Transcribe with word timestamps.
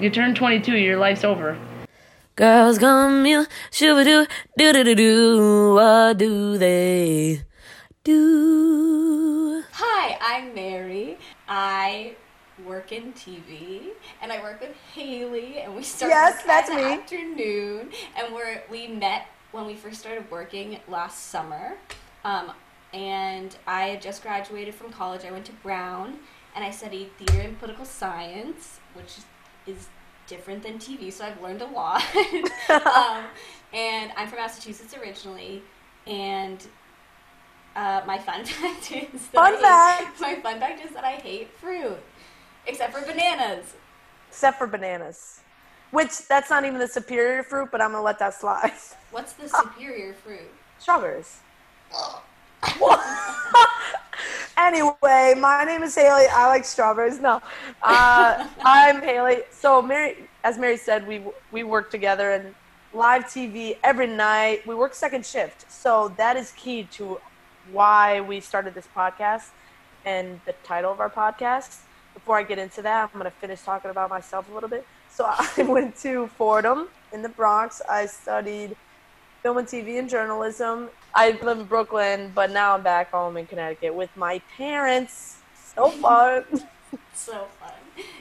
You 0.00 0.10
turn 0.10 0.34
22, 0.34 0.76
your 0.76 0.98
life's 0.98 1.24
over. 1.24 1.56
Girls 2.34 2.78
gone 2.78 3.22
mute, 3.22 3.48
shooba 3.70 4.04
doo, 4.04 4.26
doo 4.58 4.72
doo 4.72 4.84
doo 4.84 4.94
doo. 4.94 5.74
What 5.74 6.18
do 6.18 6.58
they 6.58 7.42
do? 8.04 9.62
Hi, 9.72 10.18
I'm 10.20 10.54
Mary. 10.54 11.16
I 11.48 12.14
work 12.66 12.92
in 12.92 13.14
TV, 13.14 13.88
and 14.20 14.30
I 14.30 14.42
work 14.42 14.60
with 14.60 14.76
Haley, 14.94 15.58
and 15.60 15.74
we 15.74 15.82
started 15.82 16.12
Yes, 16.14 16.34
work 16.36 16.46
that's 16.46 16.70
at 16.70 16.76
me. 16.76 16.82
afternoon, 16.82 17.90
and 18.18 18.34
we're 18.34 18.62
we 18.70 18.88
met 18.88 19.28
when 19.52 19.66
we 19.66 19.74
first 19.74 19.98
started 19.98 20.30
working 20.30 20.78
last 20.88 21.28
summer, 21.30 21.78
um, 22.22 22.52
and 22.92 23.56
I 23.66 23.84
had 23.88 24.02
just 24.02 24.22
graduated 24.22 24.74
from 24.74 24.92
college. 24.92 25.24
I 25.24 25.30
went 25.32 25.46
to 25.46 25.52
Brown, 25.52 26.18
and 26.54 26.62
I 26.62 26.70
studied 26.70 27.16
theater 27.16 27.40
and 27.40 27.58
political 27.58 27.86
science, 27.86 28.78
which 28.92 29.14
is 29.66 29.88
different 30.26 30.62
than 30.62 30.78
TV, 30.78 31.12
so 31.12 31.24
I've 31.24 31.40
learned 31.42 31.62
a 31.62 31.66
lot. 31.66 32.02
um, 32.68 33.24
and 33.72 34.12
I'm 34.16 34.28
from 34.28 34.38
Massachusetts 34.38 34.94
originally, 34.96 35.62
and 36.06 36.64
uh, 37.74 38.02
my 38.06 38.18
fun 38.18 38.44
fact 38.44 38.92
is 38.92 39.28
that 39.28 39.32
Fun 39.32 39.54
I 39.58 39.98
fact. 40.00 40.20
my 40.20 40.34
fun 40.36 40.58
fact 40.60 40.84
is 40.84 40.92
that 40.92 41.04
I 41.04 41.12
hate 41.12 41.50
fruit, 41.50 41.98
except 42.66 42.92
for 42.94 43.04
bananas. 43.04 43.74
Except 44.28 44.58
for 44.58 44.66
bananas. 44.66 45.40
Which, 45.92 46.26
that's 46.26 46.50
not 46.50 46.64
even 46.64 46.78
the 46.78 46.88
superior 46.88 47.42
fruit, 47.42 47.68
but 47.70 47.80
I'm 47.80 47.92
to 47.92 48.00
let 48.00 48.18
that 48.18 48.34
slide. 48.34 48.72
What's 49.12 49.34
the 49.34 49.48
superior 49.48 50.14
fruit? 50.14 50.50
Strawberries. 50.78 51.38
Anyway, 54.66 55.34
my 55.38 55.64
name 55.64 55.82
is 55.82 55.94
Haley. 55.94 56.26
I 56.26 56.48
like 56.48 56.64
strawberries. 56.64 57.20
No, 57.20 57.40
uh, 57.82 58.48
I'm 58.64 59.00
Haley. 59.00 59.42
So 59.50 59.80
Mary, 59.80 60.28
as 60.44 60.58
Mary 60.58 60.76
said, 60.76 61.06
we 61.06 61.22
we 61.52 61.62
work 61.62 61.90
together 61.90 62.32
and 62.32 62.54
live 62.92 63.24
TV 63.24 63.78
every 63.84 64.06
night. 64.08 64.66
We 64.66 64.74
work 64.74 64.94
second 64.94 65.24
shift, 65.24 65.70
so 65.70 66.12
that 66.16 66.36
is 66.36 66.52
key 66.52 66.84
to 66.92 67.20
why 67.72 68.20
we 68.20 68.40
started 68.40 68.74
this 68.74 68.88
podcast 68.94 69.50
and 70.04 70.40
the 70.46 70.54
title 70.64 70.92
of 70.92 71.00
our 71.00 71.10
podcast. 71.10 71.78
Before 72.14 72.36
I 72.36 72.42
get 72.42 72.58
into 72.58 72.82
that, 72.82 73.10
I'm 73.12 73.20
going 73.20 73.30
to 73.30 73.38
finish 73.38 73.60
talking 73.62 73.90
about 73.90 74.10
myself 74.10 74.50
a 74.50 74.54
little 74.54 74.68
bit. 74.68 74.86
So 75.10 75.26
I 75.28 75.62
went 75.62 75.96
to 75.98 76.28
Fordham 76.38 76.88
in 77.12 77.22
the 77.22 77.28
Bronx. 77.28 77.82
I 77.88 78.06
studied 78.06 78.76
film 79.46 79.58
and 79.58 79.68
TV 79.68 79.96
and 80.00 80.10
journalism. 80.10 80.90
I 81.14 81.38
live 81.40 81.60
in 81.60 81.66
Brooklyn, 81.66 82.32
but 82.34 82.50
now 82.50 82.74
I'm 82.74 82.82
back 82.82 83.12
home 83.12 83.36
in 83.36 83.46
Connecticut 83.46 83.94
with 83.94 84.10
my 84.16 84.40
parents. 84.56 85.38
So 85.54 85.88
fun. 85.88 86.44
so 87.14 87.46
fun. 87.60 87.70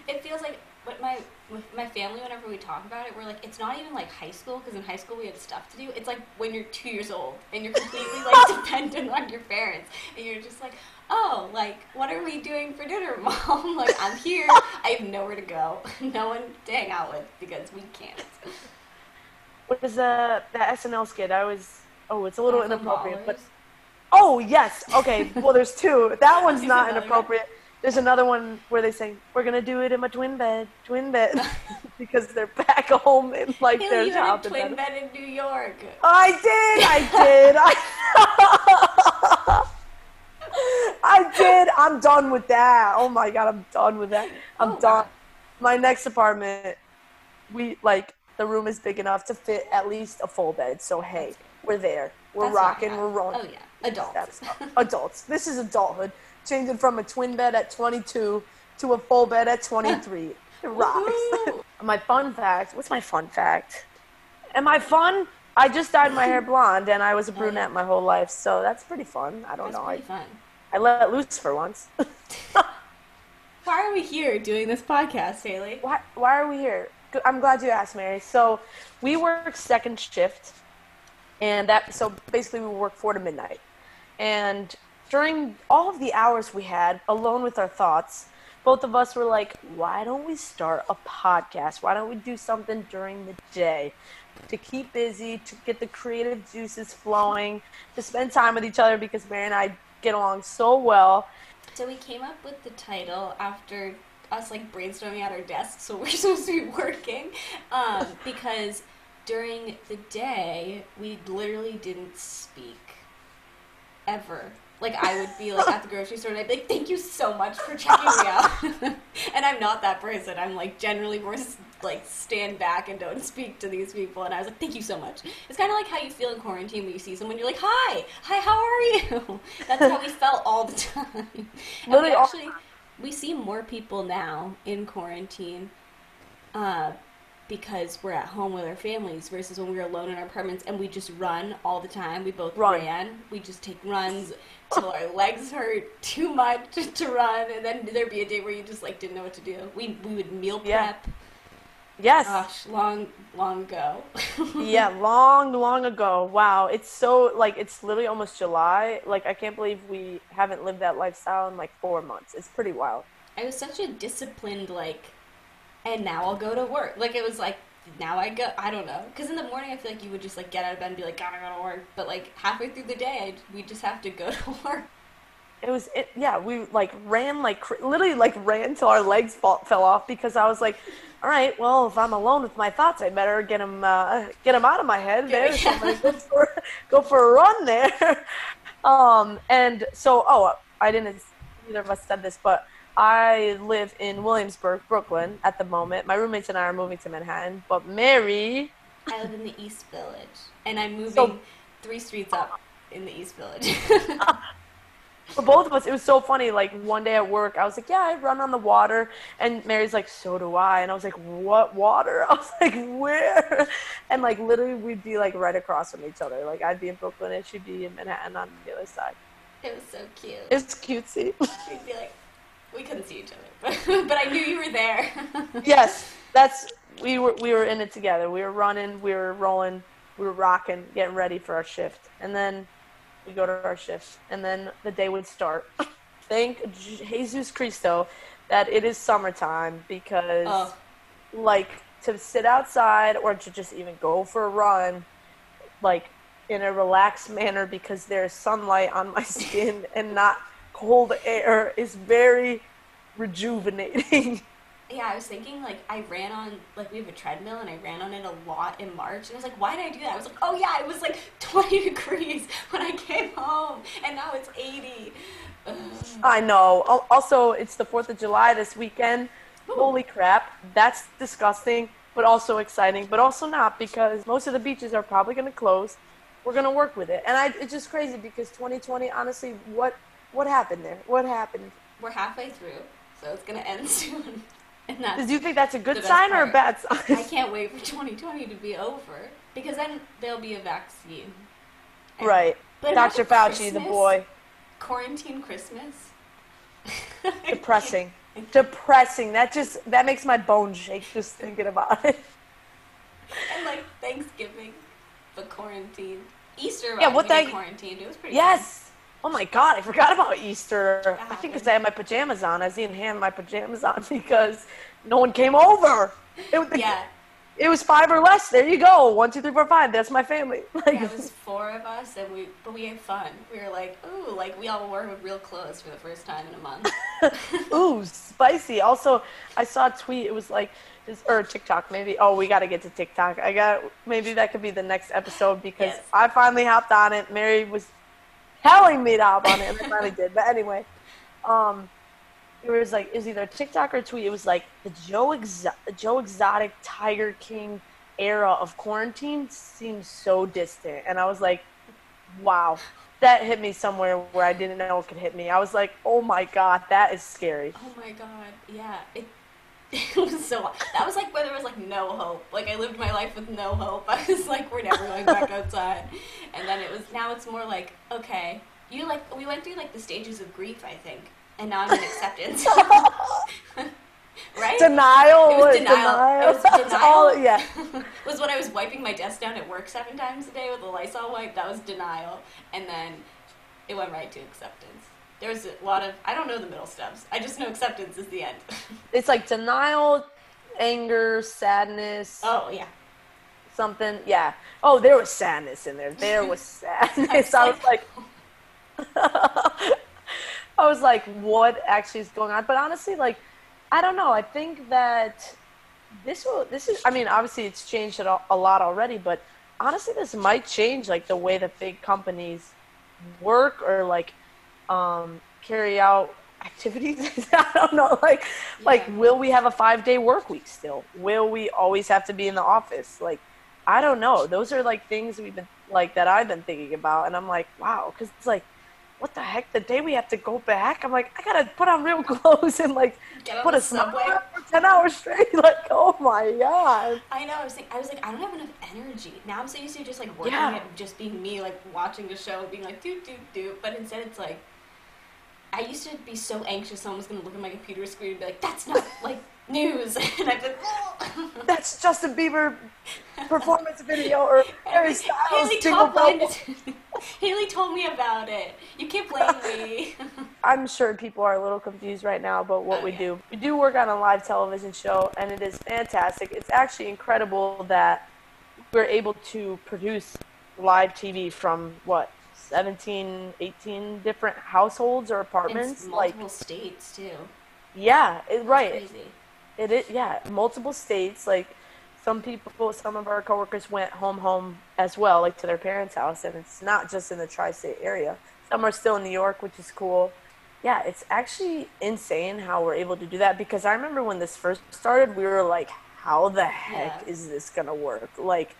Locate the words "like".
0.43-0.59, 3.23-3.43, 3.91-4.11, 6.05-6.19, 8.23-8.47, 10.61-10.75, 11.55-11.77, 13.75-13.95, 33.59-33.79, 47.83-48.14, 89.25-89.55, 104.51-104.71, 114.81-114.95, 115.53-115.67, 116.55-116.67, 120.53-120.77, 121.81-122.05, 124.47-124.59, 125.75-125.87, 127.47-127.59, 148.81-148.99, 157.35-157.57, 159.05-159.25, 161.57-161.71, 164.69-165.05, 166.97-167.15, 167.39-167.57, 169.91-170.03, 170.37-170.51, 171.03-171.17, 172.07-172.37, 176.71-176.93, 177.41-177.59, 178.13-178.35, 180.61-180.77, 206.51-206.71, 207.77-207.89, 209.93-210.07, 211.03-211.17, 212.61-212.75, 214.21-214.39, 215.17-215.33, 216.45-216.61, 221.93-222.13, 241.33-241.69, 245.81-246.05, 255.61-255.77, 256.75-256.91, 259.43-259.59, 260.25-260.37, 261.01-261.17, 303.65-303.83, 320.75-320.93, 323.71-323.97, 324.35-324.59, 330.51-330.69, 342.91-343.09, 344.45-344.65, 351.41-351.63, 355.73-355.91, 361.15-361.33, 361.63-361.77, 362.51-362.67, 364.47-364.71, 367.65-367.93, 369.07-369.35, 369.75-369.93, 389.27-389.47, 397.83-398.07, 401.01-401.23, 403.15-403.37, 411.09-411.27, 414.03-414.33, 418.21-418.43, 418.83-419.05, 423.21-423.39, 424.83-425.07, 425.91-426.15, 427.47-427.67, 428.47-428.63, 431.11-431.31, 432.95-433.17, 435.53-435.77, 438.09-438.25, 440.19-440.35, 441.61-441.79, 442.83-443.01, 444.39-444.57, 448.45-448.61, 449.23-449.43, 476.07-476.35, 481.47-481.67, 485.41-485.57, 495.63-495.89, 498.37-498.75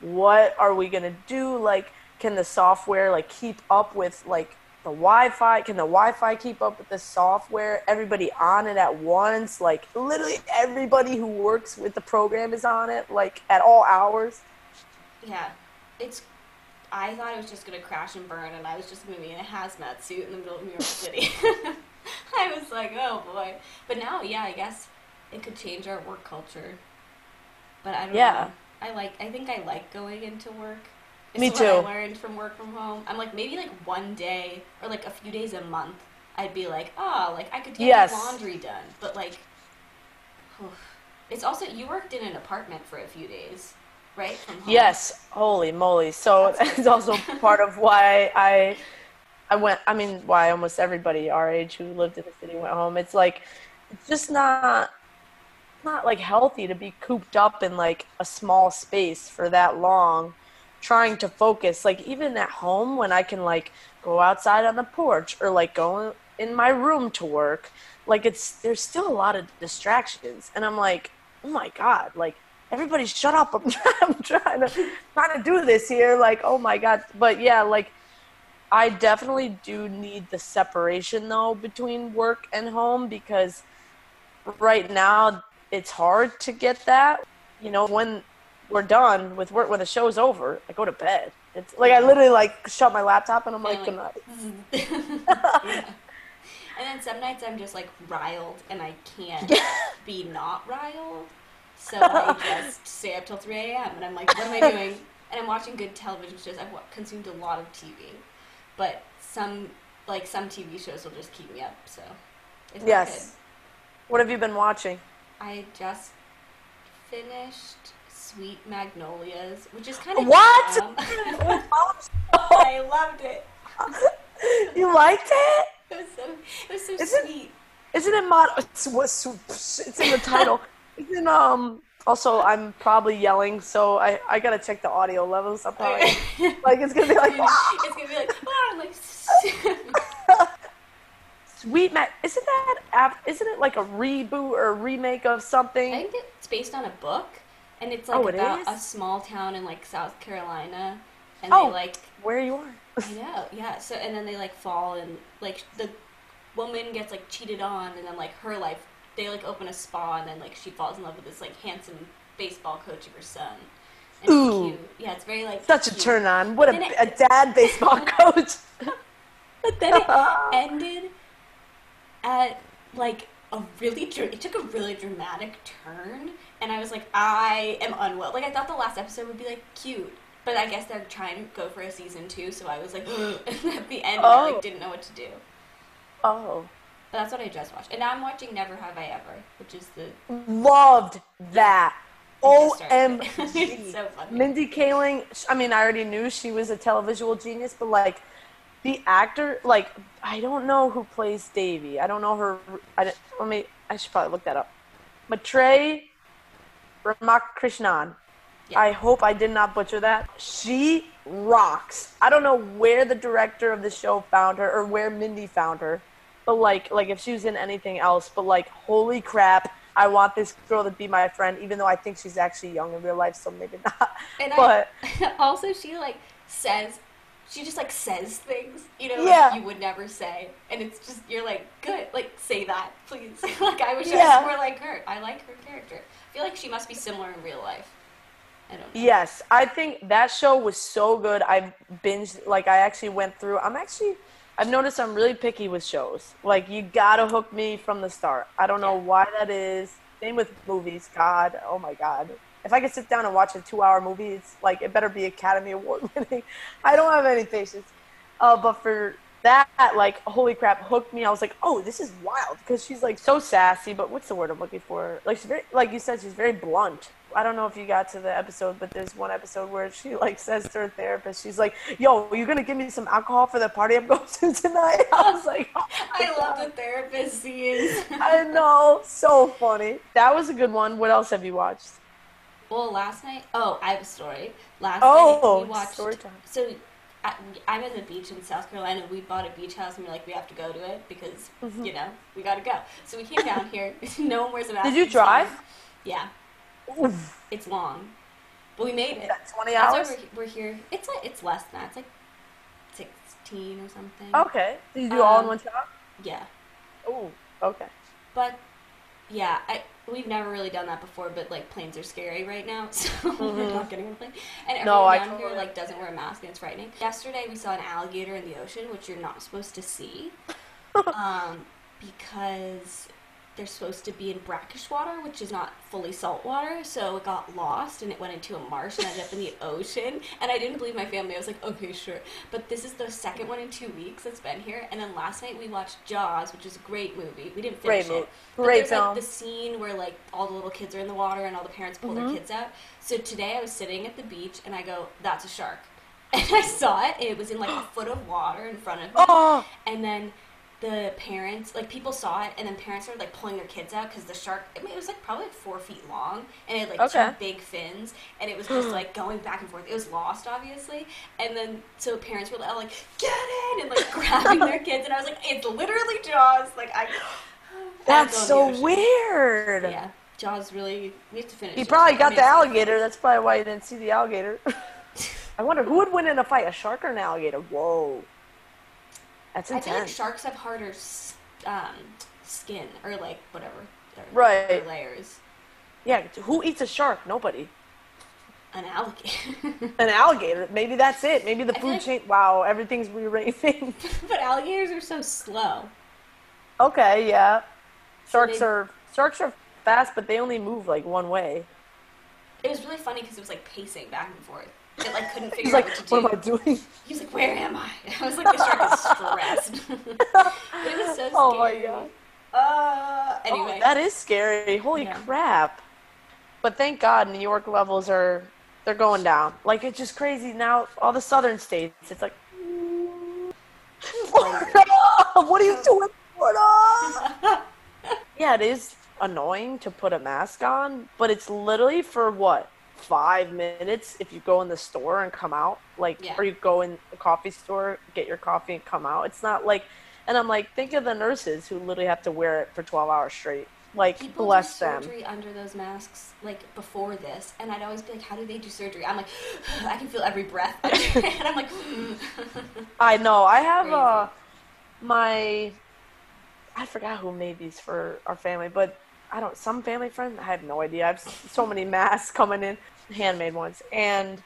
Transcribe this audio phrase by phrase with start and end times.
[0.00, 1.56] what are we gonna do?
[1.56, 1.86] Like,
[2.22, 5.62] can the software like keep up with like the Wi-Fi.
[5.62, 7.82] Can the Wi-Fi keep up with the software?
[7.88, 9.60] Everybody on it at once.
[9.60, 13.10] Like literally everybody who works with the program is on it.
[13.10, 14.40] Like at all hours.
[15.26, 15.50] Yeah,
[15.98, 16.22] it's.
[16.92, 19.40] I thought it was just gonna crash and burn, and I was just gonna in
[19.40, 21.28] a hazmat suit in the middle of New York City.
[22.36, 23.54] I was like, oh boy.
[23.88, 24.86] But now, yeah, I guess
[25.32, 26.78] it could change our work culture.
[27.82, 28.50] But I don't Yeah.
[28.80, 28.86] know.
[28.88, 29.14] I like.
[29.20, 30.78] I think I like going into work.
[31.34, 31.66] It's Me what too.
[31.66, 33.04] I learned from work from home.
[33.06, 35.96] I'm like maybe like one day or like a few days a month.
[36.36, 38.10] I'd be like, oh, like I could get Yes.
[38.10, 39.38] laundry done, but like,
[41.30, 43.74] it's also you worked in an apartment for a few days,
[44.16, 44.36] right?
[44.36, 44.84] From home.
[44.84, 46.12] Yes, holy moly!
[46.12, 48.78] So it's also part of why I,
[49.50, 49.80] I went.
[49.86, 52.96] I mean, why almost everybody our age who lived in the city went home.
[52.96, 53.42] It's like,
[53.90, 54.90] it's just not,
[55.84, 60.34] not like healthy to be cooped up in like a small space for that long,
[60.82, 61.84] trying to focus.
[61.86, 63.72] Like even at home when I can like
[64.02, 67.70] go outside on the porch or like go in my room to work,
[68.06, 71.10] like it's there's still a lot of distractions, and I'm like,
[71.44, 72.36] oh my god, like
[72.70, 73.54] everybody shut up.
[73.54, 77.04] I'm trying, I'm trying to trying to do this here like oh my god.
[77.18, 77.90] But yeah like
[78.72, 83.62] i definitely do need the separation though between work and home because
[84.58, 87.20] right now it's hard to get that.
[87.60, 88.22] You know when
[88.72, 92.00] we're done with work when the show's over i go to bed it's like i
[92.00, 94.22] literally like shut my laptop and i'm like, And, good night
[94.72, 95.84] yeah.
[96.78, 99.52] And then some nights I'm just like riled and I can't
[100.06, 101.28] be not riled.
[101.76, 103.90] So I just stay up till 3 a.m.
[103.96, 104.94] and I'm like, what am I doing?
[105.30, 106.56] And I'm watching good television shows.
[106.58, 108.14] I've consumed a lot of TV.
[108.78, 109.68] But some,
[110.08, 111.76] like, some TV shows will just keep me up.
[111.84, 112.02] So
[112.84, 113.36] yes
[114.08, 115.00] what have you been watching.
[115.40, 116.10] I just
[117.10, 117.94] finished
[118.34, 120.78] Sweet Magnolias, which is kind of What?
[122.34, 123.46] I loved it.
[124.76, 127.50] you liked it It was so, it was so Is it- sweet.
[127.94, 128.48] Isn't it mod?
[128.56, 130.60] It's, it's in the title.
[130.96, 131.82] Isn't um?
[132.06, 135.66] Also, I'm probably yelling, so I I gotta check the audio levels.
[135.66, 136.06] I'm probably
[136.64, 138.94] like it's gonna be like it's gonna be like, ah, like
[141.58, 142.12] Sweet Mac.
[142.24, 143.18] Isn't that app?
[143.28, 145.92] Isn't it like a reboot or a remake of something?
[145.94, 147.28] I think it's based on a book,
[147.82, 148.68] and it's oh, like Oh, it about is?
[148.68, 150.98] a small town in like South Carolina,
[151.42, 151.66] and Oh.
[151.66, 152.74] they like, Where you are?
[153.02, 153.78] I know, yeah.
[153.78, 155.88] So and then they like fall and like the
[156.56, 158.86] woman gets like cheated on, and then like her life,
[159.16, 161.56] they like open a spa, and then like she falls in love with this like
[161.60, 161.98] handsome
[162.38, 163.56] baseball coach of her son.
[164.22, 164.46] And Ooh.
[164.68, 164.90] it's cute.
[164.98, 166.54] Yeah, it's very like Such a turn on.
[166.54, 168.52] What a, it- a dad baseball coach.
[169.62, 170.04] But then it
[170.52, 171.10] ended
[172.24, 172.60] at
[172.94, 176.30] like a really it took a really dramatic turn,
[176.62, 178.32] and I was like, I am unwell.
[178.32, 180.12] Like I thought the last episode would be like cute,
[180.44, 183.06] but I guess they're trying to go for a season two, so I was like,
[183.46, 184.52] at the end, I Oh.
[184.52, 185.26] like didn't know what to do.
[186.24, 186.68] Oh,
[187.10, 189.74] But that's what I just watched, and now I'm watching Never Have I Ever, which
[189.74, 190.06] is the
[190.50, 191.20] loved
[191.52, 191.94] that.
[192.44, 193.36] I just started it.
[193.36, 193.92] OMG.
[193.92, 194.08] so.
[194.30, 198.20] Mindy Kaling, I mean, I already knew she was a televisual genius, but like
[198.82, 199.90] the actor, like
[200.24, 202.00] I don't know who plays Devi.
[202.00, 202.58] I don't know her.
[202.98, 203.64] I don't, let me.
[203.90, 204.72] I should probably look that up.
[205.30, 206.04] Maitreyi
[207.04, 208.14] Ramakrishnan.
[208.68, 208.78] Yeah.
[208.80, 210.30] I hope I did not butcher that.
[210.38, 212.14] She rocks.
[212.22, 215.80] I don't know where the director of the show found her or where Mindy found
[215.80, 216.00] her,
[216.46, 219.70] but like, like if she was in anything else, but like, holy crap.
[219.94, 222.94] I want this girl to be my friend, even though I think she's actually young
[222.94, 224.10] in real life, so maybe not.
[224.40, 226.16] And but I, also she like
[226.46, 226.98] says
[227.50, 229.48] she just like says things, you know, Yeah.
[229.50, 230.48] like you would never say.
[230.70, 233.42] And it's just you're like, good, like say that, please.
[233.60, 234.36] like I wish I Yeah.
[234.40, 235.02] was more like her.
[235.06, 236.00] I like her character.
[236.32, 237.86] I feel like she must be similar in real life.
[238.70, 239.00] I don't know.
[239.00, 241.42] Yes, I think that show was so good.
[241.42, 243.58] I binged, like, I actually went through.
[243.58, 244.14] I'm actually,
[244.56, 246.34] I've noticed I'm really picky with shows.
[246.42, 248.46] Like, you gotta hook me from the start.
[248.58, 249.02] I don't know Yeah.
[249.02, 250.00] why that is.
[250.22, 251.10] Same with movies.
[251.14, 252.30] God, oh my God.
[252.64, 255.10] If I could sit down and watch a two hour movie, it's like, it better
[255.10, 256.44] be Academy Award winning.
[256.82, 257.92] I don't have any patience.
[258.40, 261.24] Uh, but for that, like, holy crap, hooked me.
[261.24, 262.58] I was like, oh, this is wild.
[262.58, 265.20] Because she's, like, so sassy, but what's the word I'm looking for?
[265.24, 267.10] Like, she's very, like you said, she's very blunt.
[267.34, 270.16] I don't know if you got to the episode, but there's one episode where she,
[270.16, 273.08] like, says to her therapist, she's like, yo, are you going to give me some
[273.08, 275.04] alcohol for the party I'm going to tonight?
[275.12, 278.04] I was like, oh I love the therapist scenes.
[278.10, 279.00] I know.
[279.04, 279.98] So funny.
[280.14, 280.98] That was a good one.
[280.98, 281.88] What else have you watched?
[282.68, 284.50] well, last night, oh, I have a story.
[284.80, 285.92] Last Oh, night we watched.
[285.92, 286.32] story time.
[286.46, 286.74] So
[287.24, 287.34] I,
[287.68, 289.04] I'm at the beach in South Carolina.
[289.10, 291.50] We bought a beach house and we're like, we have to go to it because
[291.82, 292.78] you know we got to go.
[293.06, 293.94] So we came down here.
[294.18, 294.86] no one wears a mask.
[294.86, 294.96] Mm-hmm.
[294.96, 295.48] Did you drive?
[296.04, 296.28] Yeah,
[297.00, 297.40] Oof.
[297.50, 298.08] it's long,
[298.76, 299.28] but we made it.
[299.28, 300.08] That 20 That's hours?
[300.08, 300.80] why we're, we're here.
[300.90, 301.86] It's like it's less than that.
[301.88, 302.10] It's like
[302.94, 304.34] sixteen or something.
[304.34, 304.78] Okay.
[304.94, 305.88] Did you do all in Um, one shot?
[306.24, 306.44] Yeah,
[307.08, 307.30] Oh,
[307.62, 307.86] okay.
[308.34, 308.58] but
[309.32, 311.30] yeah, I we've never really done that before.
[311.34, 314.32] But like planes are scary right now, so we're not getting on a plane.
[314.68, 315.24] And everyone Mm-hmm.
[315.24, 316.92] No, down here like doesn't wear a mask, and it's frightening.
[317.00, 320.30] Yesterday we saw an alligator in the ocean, which you're not supposed to see,
[321.06, 321.64] um,
[322.00, 323.08] because
[323.56, 326.82] they're supposed to be in brackish water, which is not fully salt water.
[326.84, 329.52] So it got lost and it went into a marsh and ended up in the
[329.60, 330.20] ocean.
[330.40, 331.34] And I didn't believe my family.
[331.34, 332.20] I was like, okay, sure.
[332.50, 334.88] But this is the second one in two weeks that's been here.
[334.90, 337.52] And then last night we watched Jaws, which is a great movie.
[337.54, 338.28] We didn't finish Great it.
[338.56, 339.06] But Great there's film.
[339.08, 341.62] like the scene where like all the little kids are in the water and all
[341.62, 342.26] the parents pull Mm-hmm.
[342.28, 342.68] their kids out.
[343.00, 345.78] So today I was sitting at the beach and I go, that's a shark.
[346.34, 347.16] And I saw it.
[347.20, 350.02] And it was in like a foot of water in front of me Oh, and
[350.02, 350.32] then
[350.82, 354.08] the parents like people saw it and then parents started like pulling their kids out
[354.10, 356.80] because the shark i mean it was like probably like four feet long and it
[356.80, 357.28] had like Okay.
[357.30, 360.46] two big fins and it was just like going back and forth it was lost
[360.46, 361.06] obviously
[361.40, 363.32] and then so parents were like get
[363.76, 367.06] in and like grabbing their kids and i was like it's literally jaws like i
[368.06, 368.82] that's so in the ocean.
[368.82, 369.82] weird.
[369.84, 371.88] yeah jaws really we have to finish He it.
[371.88, 372.98] probably I got mean, the alligator.
[372.98, 374.58] That's probably why you didn't see the alligator.
[375.58, 377.58] I wonder who would win in a fight, a shark or an alligator?
[377.60, 378.24] Whoa.
[379.54, 380.92] That's i feel like sharks have harder
[381.66, 381.94] um,
[382.44, 383.86] skin or like whatever
[384.32, 384.86] Right.
[384.86, 385.38] layers
[386.04, 387.26] Yeah, who eats a shark?
[387.26, 387.68] Nobody.
[388.74, 390.68] an alligator An alligator.
[390.72, 391.44] Maybe that's it.
[391.44, 392.20] Maybe the I food like- chain.
[392.26, 393.94] Wow, everything's rearranging.
[394.28, 395.88] but alligators are so slow
[396.80, 397.62] okay, yeah.
[398.28, 399.52] Sharks they- are sharks are
[399.84, 401.64] fast, but they only move like one way.
[402.64, 404.68] It was really funny because it was like pacing back and forth.
[405.04, 406.48] It like couldn't figure He's out like, what to what do.
[406.48, 406.78] am I doing?
[407.06, 407.90] He was like, "Where am I?"
[408.20, 409.82] I was like, "The shark is stressed."
[410.86, 411.32] it was so scary.
[411.36, 412.10] Oh my God.
[412.54, 414.76] Uh, anyway, Oh, that is scary.
[414.78, 415.14] Holy Yeah.
[415.24, 415.80] crap.
[416.62, 418.44] But thank God New York levels are
[418.84, 419.54] they're going down.
[419.64, 422.10] Like it's just crazy now all the southern states.
[422.10, 422.34] It's like
[424.00, 424.66] Florida,
[425.34, 427.62] what are you doing, Florida?
[428.38, 432.71] yeah, it is annoying to put a mask on, but it's literally for what?
[433.02, 436.34] Five minutes if you go in the store and come out, like, Yeah.
[436.38, 439.24] or you go in the coffee store, get your coffee and come out.
[439.26, 439.84] It's not like,
[440.26, 443.10] and I'm like, think of the nurses who literally have to wear it for 12
[443.10, 443.66] hours straight.
[443.94, 445.02] Like, people bless do them.
[445.02, 448.56] surgery under those masks like before this, and I'd always be like, "How do they
[448.56, 449.26] do surgery?" I'm like,
[449.84, 451.68] "I can feel every breath," and I'm like,
[452.98, 453.44] I know.
[453.44, 453.94] I have Crazy.
[453.94, 454.28] uh,
[455.02, 455.72] my,
[456.74, 458.98] I forgot who made these for our family, but
[459.32, 459.56] I don't.
[459.56, 460.38] Some family friend.
[460.38, 461.04] I have no idea.
[461.04, 462.76] I have so many masks coming in,
[463.12, 464.42] handmade ones, and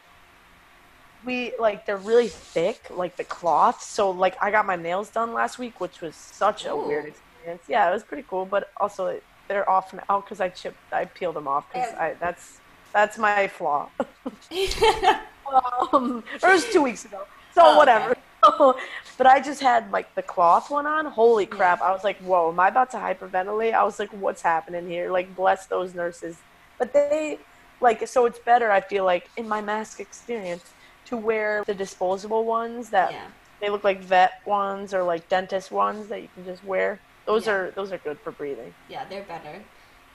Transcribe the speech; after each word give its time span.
we 1.24 1.52
like 1.58 1.86
they're 1.86 1.96
really 1.96 2.28
thick, 2.28 2.86
like 2.90 3.16
the 3.16 3.24
cloth. 3.24 3.82
So 3.82 4.10
like 4.10 4.36
I 4.40 4.52
got 4.52 4.64
my 4.64 4.76
nails 4.76 5.10
done 5.10 5.32
last 5.32 5.58
week, 5.58 5.80
which 5.80 6.00
was 6.00 6.14
such 6.14 6.66
a 6.66 6.74
weird 6.76 7.06
experience. 7.06 7.62
Yeah, 7.68 7.90
it 7.90 7.92
was 7.92 8.04
pretty 8.04 8.24
cool, 8.28 8.46
but 8.46 8.70
also 8.76 9.20
they're 9.48 9.68
off 9.68 9.92
now 9.92 10.20
because 10.20 10.40
I 10.40 10.48
chipped, 10.50 10.78
I 10.92 11.04
peeled 11.06 11.34
them 11.34 11.48
off 11.48 11.68
because 11.72 11.90
Yeah. 11.92 12.02
I 12.02 12.14
that's 12.14 12.60
that's 12.92 13.18
my 13.18 13.48
flaw. 13.48 13.88
um, 15.92 16.22
it 16.32 16.42
was 16.42 16.64
two 16.72 16.82
weeks 16.82 17.04
ago. 17.04 17.22
So 17.54 17.62
Oh, 17.64 17.76
whatever. 17.76 18.16
but 19.18 19.26
I 19.26 19.40
just 19.40 19.60
had 19.60 19.90
like 19.90 20.14
the 20.14 20.22
cloth 20.22 20.70
one 20.70 20.86
on. 20.86 21.06
Holy 21.06 21.46
crap! 21.46 21.80
I 21.80 21.92
was 21.92 22.04
like, 22.04 22.18
"Whoa, 22.18 22.50
am 22.50 22.60
I 22.60 22.68
about 22.68 22.90
to 22.92 22.96
hyperventilate?" 22.98 23.74
I 23.74 23.84
was 23.84 23.98
like, 23.98 24.10
"What's 24.10 24.42
happening 24.42 24.88
here?" 24.88 25.10
Like, 25.10 25.34
bless 25.34 25.66
those 25.66 25.94
nurses. 25.94 26.36
But 26.78 26.92
they, 26.92 27.38
like, 27.80 28.06
so 28.06 28.26
it's 28.26 28.38
better. 28.38 28.70
I 28.70 28.80
feel 28.80 29.04
like 29.04 29.28
in 29.36 29.48
my 29.48 29.60
mask 29.60 30.00
experience 30.00 30.64
to 31.06 31.16
wear 31.16 31.62
the 31.66 31.74
disposable 31.74 32.44
ones 32.44 32.90
that 32.90 33.12
yeah. 33.12 33.26
they 33.60 33.70
look 33.70 33.84
like 33.84 34.00
vet 34.00 34.32
ones 34.44 34.92
or 34.92 35.02
like 35.02 35.28
dentist 35.28 35.70
ones 35.70 36.08
that 36.08 36.20
you 36.22 36.28
can 36.34 36.44
just 36.44 36.64
wear. 36.64 37.00
Those 37.24 37.46
Yeah. 37.46 37.52
are 37.52 37.70
those 37.72 37.92
are 37.92 37.98
good 37.98 38.18
for 38.20 38.32
breathing. 38.32 38.74
Yeah, 38.88 39.04
they're 39.08 39.22
better. 39.24 39.62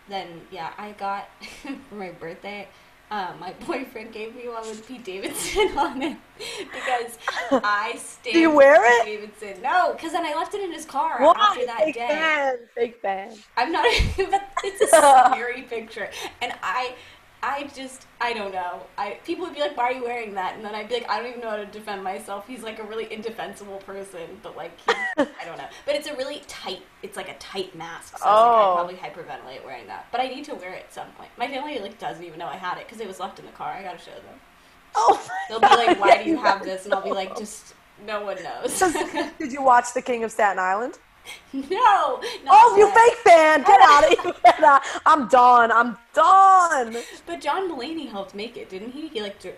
Then 0.07 0.41
yeah, 0.51 0.71
I 0.77 0.91
got 0.91 1.29
for 1.89 1.95
my 1.95 2.09
birthday. 2.11 2.67
Um, 3.11 3.39
my 3.41 3.53
boyfriend 3.67 4.13
gave 4.13 4.33
me 4.35 4.47
one 4.47 4.61
with 4.67 4.87
Pete 4.87 5.03
Davidson 5.03 5.67
on 5.77 6.01
it 6.01 6.17
because 6.57 7.17
I 7.51 7.95
stand. 7.97 8.33
Do 8.33 8.39
you 8.39 8.49
wear 8.49 8.75
it? 8.83 9.05
Pete 9.05 9.19
Davidson. 9.19 9.61
No, 9.61 9.91
because 9.93 10.13
then 10.13 10.25
I 10.25 10.33
left 10.33 10.53
it 10.55 10.61
in 10.61 10.71
his 10.71 10.85
car 10.85 11.17
Why? 11.19 11.33
after 11.37 11.65
that 11.65 11.79
Fake 11.79 11.95
day. 11.95 12.07
fan, 12.07 12.55
fake 12.73 13.01
fan. 13.01 13.37
I'm 13.57 13.71
not, 13.71 13.83
but 14.17 14.49
it's 14.63 14.81
a 14.81 14.87
scary 14.87 15.63
picture, 15.63 16.09
and 16.41 16.53
I, 16.63 16.95
I 17.43 17.63
just, 17.75 18.05
I 18.19 18.33
don't 18.33 18.53
know. 18.53 18.81
I 18.99 19.17
people 19.25 19.45
would 19.45 19.55
be 19.55 19.61
like, 19.61 19.75
"Why 19.75 19.85
are 19.85 19.91
you 19.93 20.03
wearing 20.03 20.35
that?" 20.35 20.55
And 20.55 20.63
then 20.63 20.75
I'd 20.75 20.87
be 20.87 20.93
like, 20.95 21.09
"I 21.09 21.17
don't 21.19 21.29
even 21.29 21.41
know 21.41 21.49
how 21.49 21.55
to 21.57 21.65
defend 21.65 22.03
myself." 22.03 22.47
He's 22.47 22.61
like 22.61 22.77
a 22.79 22.83
really 22.83 23.11
indefensible 23.11 23.77
person, 23.79 24.21
but 24.43 24.55
like, 24.55 24.71
he, 24.79 24.93
I 25.17 25.45
don't 25.45 25.57
know. 25.57 25.65
But 25.85 25.95
it's 25.95 26.07
a 26.07 26.15
really 26.15 26.43
tight. 26.47 26.83
It's 27.01 27.17
like 27.17 27.29
a 27.29 27.35
tight 27.39 27.75
mask, 27.75 28.17
so 28.19 28.23
I 28.25 28.29
Oh. 28.29 28.85
like, 28.85 28.95
I'd 28.95 29.01
probably 29.15 29.23
hyperventilate 29.25 29.65
wearing 29.65 29.87
that. 29.87 30.05
But 30.11 30.21
I 30.21 30.27
need 30.27 30.45
to 30.45 30.55
wear 30.55 30.73
it 30.73 30.83
at 30.85 30.93
some 30.93 31.07
point. 31.13 31.31
My 31.37 31.47
family 31.47 31.79
like 31.79 31.97
doesn't 31.97 32.23
even 32.23 32.37
know 32.37 32.47
I 32.47 32.57
had 32.57 32.77
it 32.77 32.85
because 32.87 33.01
it 33.01 33.07
was 33.07 33.19
left 33.19 33.39
in 33.39 33.45
the 33.45 33.51
car. 33.53 33.71
I 33.73 33.81
gotta 33.81 33.97
show 33.97 34.11
them. 34.11 34.39
Oh, 34.95 35.19
They'll 35.49 35.59
be 35.59 35.65
like, 35.65 35.99
"Why 35.99 36.23
do 36.23 36.29
you 36.29 36.37
have 36.37 36.63
this?" 36.63 36.85
And 36.85 36.93
I'll 36.93 37.01
be 37.03 37.11
like, 37.11 37.35
"Just 37.35 37.73
no 38.05 38.21
one 38.23 38.37
knows." 38.43 38.79
Did 39.39 39.51
you 39.51 39.63
watch 39.63 39.93
The 39.95 40.01
King 40.03 40.23
of 40.23 40.31
Staten 40.31 40.59
Island? 40.59 40.99
no. 41.53 42.21
Oh, 42.47 42.75
you 42.77 42.89
fake 42.91 43.17
fan! 43.19 43.61
Get 43.61 43.79
oh. 43.81 43.87
out 43.89 44.11
of 44.11 44.19
here! 44.19 44.33
Get 44.43 44.63
out. 44.63 44.81
I'm 45.05 45.27
done. 45.27 45.71
I'm 45.71 45.97
done. 46.13 46.97
But 47.25 47.41
John 47.41 47.69
Mulaney 47.69 48.09
helped 48.09 48.35
make 48.35 48.57
it, 48.57 48.69
didn't 48.69 48.91
he? 48.91 49.07
He 49.07 49.21
like. 49.21 49.39
dir- 49.39 49.57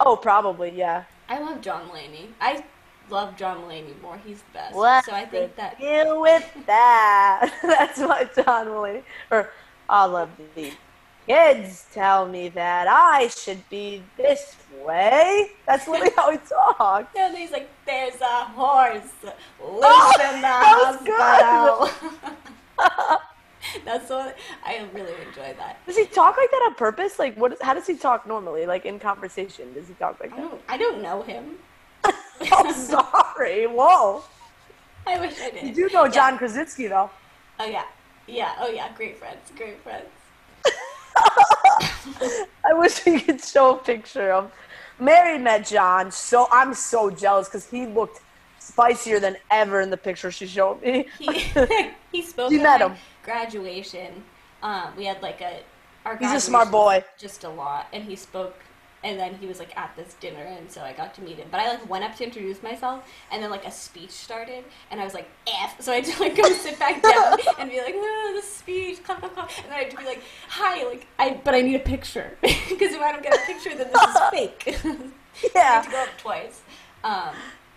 Oh, 0.00 0.16
probably 0.16 0.70
yeah. 0.70 1.04
I 1.28 1.38
love 1.38 1.60
John 1.60 1.88
Mulaney. 1.88 2.28
I 2.40 2.64
love 3.10 3.36
John 3.36 3.62
Mulaney 3.62 4.00
more. 4.02 4.18
He's 4.24 4.38
the 4.38 4.52
best. 4.52 4.74
What? 4.74 5.04
So 5.04 5.12
I 5.12 5.24
think 5.24 5.56
that 5.56 5.78
deal 5.78 6.20
with 6.20 6.50
that. 6.66 7.52
That's 7.62 7.98
my 8.00 8.28
John 8.34 8.66
Mulaney. 8.66 9.02
Or 9.30 9.50
all 9.88 10.16
of 10.16 10.30
the 10.54 10.72
kids 11.26 11.86
tell 11.92 12.26
me 12.26 12.48
that 12.50 12.86
I 12.88 13.28
should 13.28 13.68
be 13.70 14.02
this 14.16 14.56
way. 14.84 15.50
That's 15.66 15.88
literally 15.88 16.12
how 16.16 16.30
he 16.30 16.38
talks. 16.38 17.08
and 17.18 17.36
he's 17.36 17.50
like, 17.50 17.68
"There's 17.86 18.20
a 18.20 18.44
horse 18.44 19.02
loose 19.22 19.32
Oh, 19.60 20.12
the 20.18 20.24
was 20.42 20.96
hospital." 21.08 22.20
That's 23.84 24.10
what 24.10 24.36
I 24.64 24.86
really 24.92 25.14
enjoy 25.26 25.54
that. 25.58 25.78
Does 25.86 25.96
he 25.96 26.04
talk 26.04 26.36
like 26.36 26.50
that 26.50 26.64
on 26.68 26.74
purpose? 26.74 27.18
Like, 27.18 27.36
what? 27.36 27.52
Is, 27.52 27.58
how 27.62 27.74
does 27.74 27.86
he 27.86 27.96
talk 27.96 28.26
normally? 28.26 28.66
Like 28.66 28.84
in 28.84 28.98
conversation, 28.98 29.72
does 29.72 29.88
he 29.88 29.94
talk 29.94 30.20
like 30.20 30.32
I 30.32 30.36
that? 30.36 30.42
don't. 30.50 30.60
I 30.68 30.76
don't 30.76 31.02
know 31.02 31.22
him. 31.22 31.56
oh, 32.04 32.72
sorry. 32.72 33.66
Whoa. 33.66 34.22
I 35.06 35.18
wish 35.20 35.40
I 35.40 35.50
did. 35.50 35.64
You 35.64 35.88
do 35.88 35.94
know 35.94 36.04
Yeah. 36.04 36.10
John 36.10 36.38
Krasinski, 36.38 36.88
though. 36.88 37.10
Oh 37.58 37.64
yeah. 37.66 37.84
Yeah. 38.26 38.54
Oh 38.60 38.68
yeah. 38.68 38.92
Great 38.96 39.16
friends. 39.18 39.50
Great 39.56 39.80
friends. 39.82 40.06
I 42.64 42.72
wish 42.72 43.04
we 43.04 43.20
could 43.20 43.42
show 43.42 43.76
a 43.76 43.78
picture 43.78 44.32
of 44.32 44.52
Mary 44.98 45.38
met 45.38 45.66
John, 45.66 46.10
so 46.10 46.48
I'm 46.52 46.74
so 46.74 47.10
jealous 47.10 47.48
because 47.48 47.68
he 47.68 47.86
looked 47.86 48.20
spicier 48.58 49.20
than 49.20 49.36
ever 49.50 49.80
in 49.80 49.90
the 49.90 49.96
picture 49.96 50.30
she 50.30 50.46
showed 50.46 50.80
me. 50.82 51.06
He, 51.18 51.44
he 52.12 52.22
spoke 52.22 52.50
You 52.50 52.60
met 52.60 52.80
him. 52.80 52.94
graduation. 53.22 54.22
Um, 54.62 54.92
we 54.96 55.04
had 55.04 55.20
like 55.22 55.40
a 55.40 55.60
our 56.04 56.16
He's 56.16 56.32
a 56.32 56.40
smart 56.40 56.70
boy. 56.70 57.04
Just 57.18 57.44
a 57.44 57.48
lot, 57.48 57.88
and 57.92 58.04
he 58.04 58.16
spoke. 58.16 58.56
And 59.04 59.20
then 59.20 59.34
he 59.34 59.46
was 59.46 59.58
like 59.58 59.76
at 59.76 59.94
this 59.96 60.14
dinner, 60.14 60.42
and 60.42 60.70
so 60.70 60.80
I 60.80 60.92
got 60.94 61.14
to 61.16 61.20
meet 61.22 61.36
him. 61.36 61.46
But 61.50 61.60
I 61.60 61.68
like 61.74 61.88
went 61.90 62.04
up 62.04 62.16
to 62.16 62.24
introduce 62.24 62.62
myself, 62.62 63.04
and 63.30 63.42
then 63.42 63.50
like 63.50 63.66
a 63.66 63.70
speech 63.70 64.10
started, 64.10 64.64
and 64.90 64.98
I 65.00 65.04
was 65.04 65.12
like, 65.12 65.28
"F," 65.46 65.80
so 65.80 65.92
I 65.92 65.96
had 65.96 66.04
to 66.06 66.18
like 66.20 66.34
go 66.34 66.42
sit 66.52 66.78
back 66.78 67.02
down 67.02 67.38
and 67.58 67.70
be 67.70 67.80
like, 67.82 67.94
"Oh, 67.96 68.32
the 68.34 68.42
speech," 68.42 69.04
clap, 69.04 69.20
clap, 69.20 69.34
clap. 69.34 69.50
and 69.58 69.66
then 69.66 69.72
I 69.74 69.82
had 69.82 69.90
to 69.90 69.96
be 69.98 70.04
like, 70.06 70.22
"Hi," 70.48 70.84
like 70.88 71.06
I, 71.18 71.38
but 71.44 71.54
I 71.54 71.60
need 71.60 71.76
a 71.76 71.80
picture 71.80 72.36
because 72.40 72.94
if 72.94 73.00
I 73.00 73.12
don't 73.12 73.22
get 73.22 73.34
a 73.34 73.46
picture, 73.46 73.74
then 73.76 73.90
this 73.92 74.02
is 74.02 74.16
fake. 74.30 74.78
I 74.84 75.10
Yeah. 75.54 75.62
had 75.74 75.82
to 75.84 75.90
go 75.90 76.02
up 76.02 76.08
twice. 76.18 76.62
Um, 77.04 77.34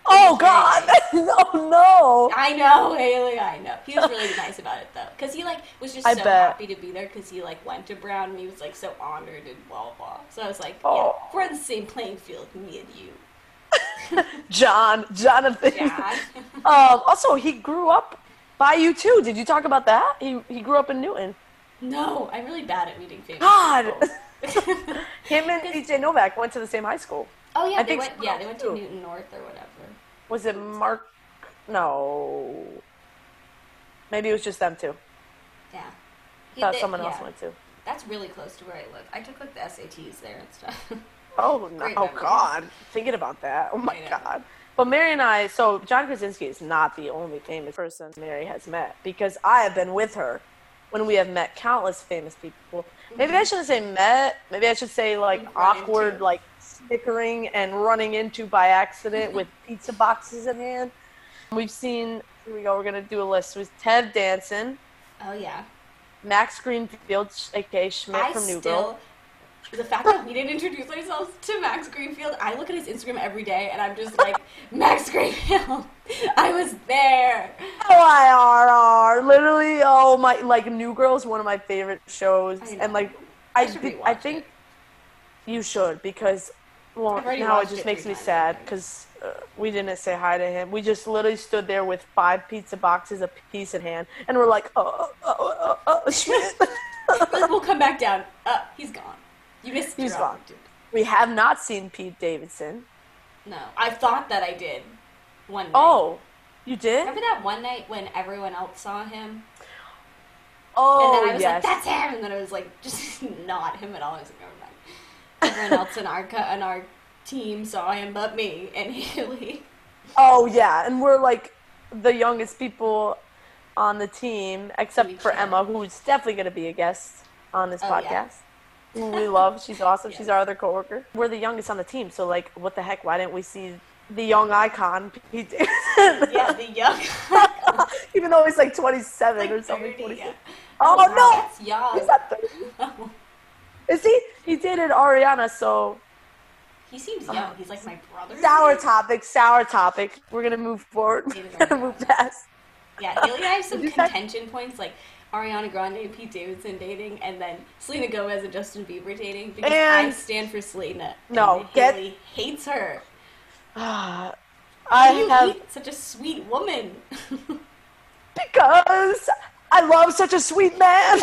Oh 0.09 0.37
God! 0.39 0.83
oh 1.13 1.67
no! 1.69 2.31
I 2.35 2.55
know, 2.55 2.95
Haley. 2.95 3.39
I 3.39 3.59
know. 3.59 3.75
He 3.85 3.95
was 3.95 4.09
really 4.09 4.35
nice 4.37 4.57
about 4.59 4.77
it 4.79 4.87
though, 4.93 5.07
because 5.17 5.33
he 5.33 5.43
like 5.43 5.59
was 5.81 5.93
just 5.93 6.07
I 6.07 6.13
so 6.13 6.23
bet. 6.23 6.51
happy 6.51 6.67
to 6.67 6.75
be 6.75 6.91
there 6.91 7.07
because 7.11 7.29
he 7.29 7.41
like 7.43 7.63
went 7.65 7.85
to 7.87 7.95
Brown 7.95 8.31
and 8.31 8.39
he 8.39 8.45
was 8.47 8.61
like 8.61 8.75
so 8.75 8.93
honored 9.01 9.43
and 9.47 9.57
blah 9.69 9.91
blah. 9.97 10.19
So 10.29 10.41
I 10.41 10.47
was 10.47 10.59
like, 10.59 10.75
Oh. 10.85 10.95
yeah, 10.95 11.29
we're 11.33 11.43
on 11.43 11.51
the 11.53 11.57
same 11.57 11.85
playing 11.85 12.17
field, 12.17 12.47
me 12.55 12.79
and 12.79 12.87
you. 12.95 14.23
John, 14.49 15.05
Jonathan. 15.13 15.73
Um, 16.65 17.01
also, 17.05 17.35
he 17.35 17.51
grew 17.53 17.89
up 17.89 18.19
by 18.57 18.73
you 18.73 18.93
too. 18.93 19.21
Did 19.23 19.35
you 19.37 19.43
talk 19.45 19.65
about 19.65 19.85
that? 19.85 20.15
He 20.19 20.39
he 20.47 20.61
grew 20.61 20.77
up 20.77 20.89
in 20.89 21.01
Newton. 21.01 21.35
no, 21.81 22.29
I'm 22.31 22.45
really 22.45 22.63
bad 22.63 22.87
at 22.87 22.99
meeting 22.99 23.21
famous. 23.27 23.41
God. 23.41 23.85
people. 24.41 24.95
Him 25.23 25.49
and 25.49 25.61
BJ 25.63 25.99
Novak 25.99 26.37
went 26.37 26.53
to 26.53 26.59
the 26.59 26.67
same 26.67 26.83
high 26.83 26.97
school. 26.97 27.27
oh 27.55 27.67
yeah, 27.69 27.77
I 27.79 27.83
they 27.83 27.97
went. 27.97 28.13
Yeah, 28.21 28.37
they 28.37 28.45
went 28.45 28.59
to 28.59 28.65
too. 28.67 28.75
Newton 28.75 29.01
North 29.01 29.29
or 29.33 29.41
whatever. 29.43 29.76
Was 30.29 30.45
it 30.45 30.57
Mark? 30.57 31.07
No. 31.67 32.65
Maybe 34.11 34.29
it 34.29 34.33
was 34.33 34.43
just 34.43 34.59
them 34.59 34.75
two. 34.75 34.95
Yeah. 35.73 35.83
He- 36.55 36.61
thought 36.61 36.73
they- 36.73 36.79
someone 36.79 37.01
else 37.01 37.21
went 37.21 37.39
too. 37.39 37.53
That's 37.85 38.05
really 38.05 38.27
close 38.27 38.57
to 38.57 38.65
where 38.65 38.75
I 38.75 38.93
live. 38.93 39.05
I 39.13 39.21
took 39.21 39.39
like 39.39 39.53
the 39.53 39.61
SATs 39.61 40.19
there 40.21 40.39
and 40.39 40.53
stuff. 40.53 40.93
Oh 41.37 41.69
no! 41.71 41.93
Oh. 41.95 42.09
God! 42.19 42.63
Thinking 42.91 43.13
about 43.13 43.41
that. 43.41 43.69
Oh 43.71 43.77
my 43.77 43.97
God! 44.09 44.43
But 44.75 44.87
Mary 44.87 45.11
and 45.11 45.21
I. 45.21 45.47
So 45.47 45.79
John 45.79 46.07
Krasinski 46.07 46.45
is 46.45 46.61
not 46.61 46.95
the 46.95 47.09
only 47.09 47.39
famous 47.39 47.75
person 47.75 48.11
Mary 48.17 48.45
has 48.45 48.67
met 48.67 48.95
because 49.03 49.37
I 49.43 49.61
have 49.61 49.75
been 49.75 49.93
with 49.93 50.15
her 50.15 50.41
when 50.89 51.05
we 51.05 51.15
have 51.15 51.29
met 51.29 51.55
countless 51.55 52.01
famous 52.01 52.35
people. 52.35 52.85
Maybe 53.15 53.33
I 53.33 53.35
mm-hmm. 53.35 53.45
shouldn't 53.45 53.67
say 53.67 53.81
met. 53.81 54.37
Maybe 54.51 54.67
I 54.67 54.73
should 54.73 54.89
say 54.89 55.17
like 55.17 55.47
awkward, 55.55 56.21
like 56.21 56.41
snickering 56.67 57.47
and 57.49 57.73
running 57.81 58.15
into 58.15 58.45
by 58.45 58.67
accident 58.67 59.33
with 59.33 59.47
pizza 59.67 59.93
boxes 59.93 60.47
in 60.47 60.57
hand. 60.57 60.91
We've 61.51 61.71
seen. 61.71 62.21
Here 62.45 62.55
we 62.55 62.63
go. 62.63 62.77
We're 62.77 62.83
gonna 62.83 63.01
do 63.01 63.21
a 63.21 63.23
list. 63.23 63.55
With 63.55 63.71
Ted 63.79 64.13
Danson, 64.13 64.77
oh 65.25 65.33
yeah. 65.33 65.63
Max 66.23 66.59
Greenfield, 66.59 67.31
aka 67.53 67.89
Schmidt 67.89 68.21
I 68.21 68.33
from 68.33 68.45
New 68.45 68.59
still, 68.59 68.83
Girl. 68.83 68.99
the 69.71 69.83
fact 69.83 70.05
that 70.05 70.25
we 70.25 70.33
didn't 70.33 70.49
introduce 70.51 70.89
ourselves 70.89 71.31
to 71.43 71.61
Max 71.61 71.87
Greenfield, 71.87 72.35
I 72.41 72.55
look 72.55 72.69
at 72.69 72.75
his 72.75 72.87
Instagram 72.87 73.19
every 73.19 73.43
day 73.43 73.69
and 73.71 73.81
I'm 73.81 73.95
just 73.95 74.17
like, 74.17 74.35
Max 74.71 75.09
Greenfield, 75.09 75.85
I 76.37 76.51
was 76.53 76.75
there. 76.87 77.55
Oh, 77.89 77.93
L-I-R-R. 77.93 79.23
Literally, 79.23 79.81
oh 79.83 80.17
my, 80.17 80.39
like 80.41 80.71
New 80.71 80.93
Girl 80.93 81.15
is 81.15 81.25
one 81.25 81.39
of 81.39 81.45
my 81.45 81.57
favorite 81.57 82.01
shows, 82.07 82.59
and 82.79 82.93
like 82.93 83.11
I, 83.55 83.63
I 83.63 84.11
I 84.11 84.13
think. 84.13 84.45
You 85.47 85.63
should 85.63 86.01
because 86.03 86.51
well 86.95 87.21
now 87.23 87.61
it 87.61 87.69
just 87.69 87.85
makes 87.85 88.05
me 88.05 88.13
sad 88.13 88.57
because 88.63 89.07
uh, 89.23 89.31
we 89.57 89.71
didn't 89.71 89.97
say 89.97 90.15
hi 90.15 90.37
to 90.37 90.45
him. 90.45 90.69
We 90.69 90.81
just 90.81 91.07
literally 91.07 91.37
stood 91.37 91.65
there 91.65 91.83
with 91.83 92.05
five 92.15 92.47
pizza 92.47 92.77
boxes 92.77 93.21
a 93.21 93.29
piece 93.51 93.73
in 93.73 93.81
hand, 93.81 94.07
and 94.27 94.37
we're 94.37 94.47
like, 94.47 94.71
oh, 94.75 95.11
oh, 95.23 95.35
oh, 95.39 95.79
oh, 95.87 96.01
oh 96.05 97.47
we'll 97.49 97.59
come 97.59 97.79
back 97.79 97.99
down. 97.99 98.23
Uh, 98.45 98.59
he's 98.75 98.91
gone. 98.91 99.15
You 99.63 99.73
missed 99.73 99.97
He's 99.97 100.13
gone. 100.13 100.35
opportunity. 100.35 100.63
we 100.93 101.03
have 101.03 101.29
not 101.29 101.59
seen 101.59 101.89
Pete 101.89 102.19
Davidson. 102.19 102.85
No, 103.45 103.57
I 103.75 103.89
thought 103.89 104.29
that 104.29 104.43
I 104.43 104.53
did 104.53 104.83
one 105.47 105.65
night. 105.65 105.71
Oh, 105.73 106.19
you 106.65 106.75
did? 106.75 106.99
Remember 106.99 107.21
that 107.21 107.41
one 107.43 107.63
night 107.63 107.89
when 107.89 108.09
everyone 108.13 108.53
else 108.53 108.81
saw 108.81 109.05
him? 109.05 109.43
Oh, 110.75 111.05
and 111.05 111.15
then 111.15 111.27
I 111.27 111.31
oh, 111.31 111.33
was 111.33 111.41
yes. 111.41 111.63
like, 111.63 111.73
that's 111.73 111.87
him! 111.87 112.15
And 112.15 112.23
then 112.23 112.31
I 112.31 112.39
was 112.39 112.51
like, 112.51 112.81
just 112.81 113.23
not 113.45 113.77
him 113.77 113.95
at 113.95 114.01
all. 114.01 114.15
I 114.15 114.19
was 114.19 114.29
like. 114.29 114.66
Everyone 115.41 115.73
else 115.73 115.97
in 115.97 116.05
our, 116.07 116.25
co- 116.25 116.53
in 116.53 116.61
our 116.63 116.83
team 117.25 117.65
saw 117.65 117.91
him 117.91 118.13
but 118.13 118.35
me 118.35 118.69
and 118.75 118.91
Haley. 118.93 119.63
Oh 120.17 120.45
yeah, 120.45 120.85
and 120.85 121.01
we're 121.01 121.19
like 121.19 121.53
the 122.01 122.13
youngest 122.13 122.57
people 122.57 123.17
on 123.75 123.97
the 123.99 124.07
team, 124.07 124.71
except 124.77 125.21
for. 125.21 125.31
Emma, 125.31 125.63
who's 125.63 125.99
definitely 125.99 126.33
going 126.33 126.45
to 126.45 126.51
be 126.51 126.67
a 126.67 126.73
guest 126.73 127.25
on 127.53 127.69
this 127.69 127.81
Oh, 127.83 127.87
yeah. 127.99 128.01
podcast. 128.25 128.33
Who 128.93 129.11
we 129.11 129.27
love. 129.27 129.61
She's 129.63 129.81
awesome. 129.81 130.11
She's 130.11 130.29
our 130.29 130.39
other 130.39 130.55
coworker. 130.55 131.05
We're 131.13 131.27
the 131.27 131.37
youngest 131.37 131.69
on 131.69 131.77
the 131.77 131.83
team, 131.83 132.09
so 132.09 132.25
like, 132.25 132.49
what 132.53 132.73
the 132.75 132.81
heck? 132.81 133.03
Why 133.03 133.17
didn't 133.17 133.33
we 133.33 133.41
see 133.43 133.73
the 134.09 134.23
young 134.23 134.49
icon? 134.51 135.11
Yeah, 135.33 136.53
the 136.53 136.71
young. 136.73 136.99
Even 138.15 138.29
though 138.31 138.45
he's 138.45 138.57
like 138.57 138.73
27 138.75 139.37
like 139.39 139.51
or 139.51 139.61
something. 139.61 139.91
30, 139.93 140.03
26. 140.03 140.25
yeah. 140.25 140.33
Oh, 140.79 140.95
wow, 140.95 141.13
no! 141.13 141.93
He's 141.99 142.07
not 142.07 142.29
30. 142.29 143.11
Is 143.89 144.03
he? 144.03 144.21
He 144.47 144.55
dated 144.55 144.91
Ariana, 144.91 145.49
so 145.49 145.99
he 146.89 146.97
seems 146.97 147.25
young. 147.25 147.35
Uh-huh. 147.35 147.53
He's 147.57 147.67
like 147.67 147.85
my 147.85 147.99
brother. 148.13 148.39
sour 148.41 148.77
topic, 148.77 149.25
sour 149.25 149.65
topic. 149.65 150.21
We're 150.31 150.41
gonna 150.41 150.55
move 150.55 150.83
forward. 150.83 151.25
We're 151.35 151.67
gonna 151.67 151.81
move 151.81 151.99
past. 151.99 152.45
Yeah, 153.01 153.13
Haley 153.25 153.35
and 153.35 153.43
I 153.43 153.47
have 153.49 153.65
some 153.73 153.81
contention 153.81 154.47
points, 154.47 154.79
like 154.79 154.93
Ariana 155.33 155.69
Grande 155.69 155.97
and 155.97 156.15
Pete 156.15 156.31
Davidson 156.31 156.77
dating, 156.77 157.21
and 157.21 157.41
then 157.41 157.57
Selena 157.79 158.07
Gomez 158.07 158.45
and 158.45 158.53
Justin 158.53 158.85
Bieber 158.85 159.17
dating, 159.17 159.51
because 159.51 159.69
I 159.69 160.09
stand 160.11 160.49
for 160.49 160.61
Selena. 160.61 161.13
No, 161.29 161.59
and 161.59 161.73
get- 161.73 161.95
Haley 161.95 162.17
hates 162.33 162.65
her. 162.67 163.01
I 163.75 164.31
do 165.11 165.17
you 165.17 165.27
have 165.27 165.51
hate 165.51 165.69
such 165.73 165.89
a 165.89 165.93
sweet 165.93 166.45
woman? 166.45 166.95
because 168.33 169.29
I 169.73 169.85
love 169.85 170.13
such 170.13 170.31
a 170.31 170.39
sweet 170.39 170.79
man. 170.79 171.19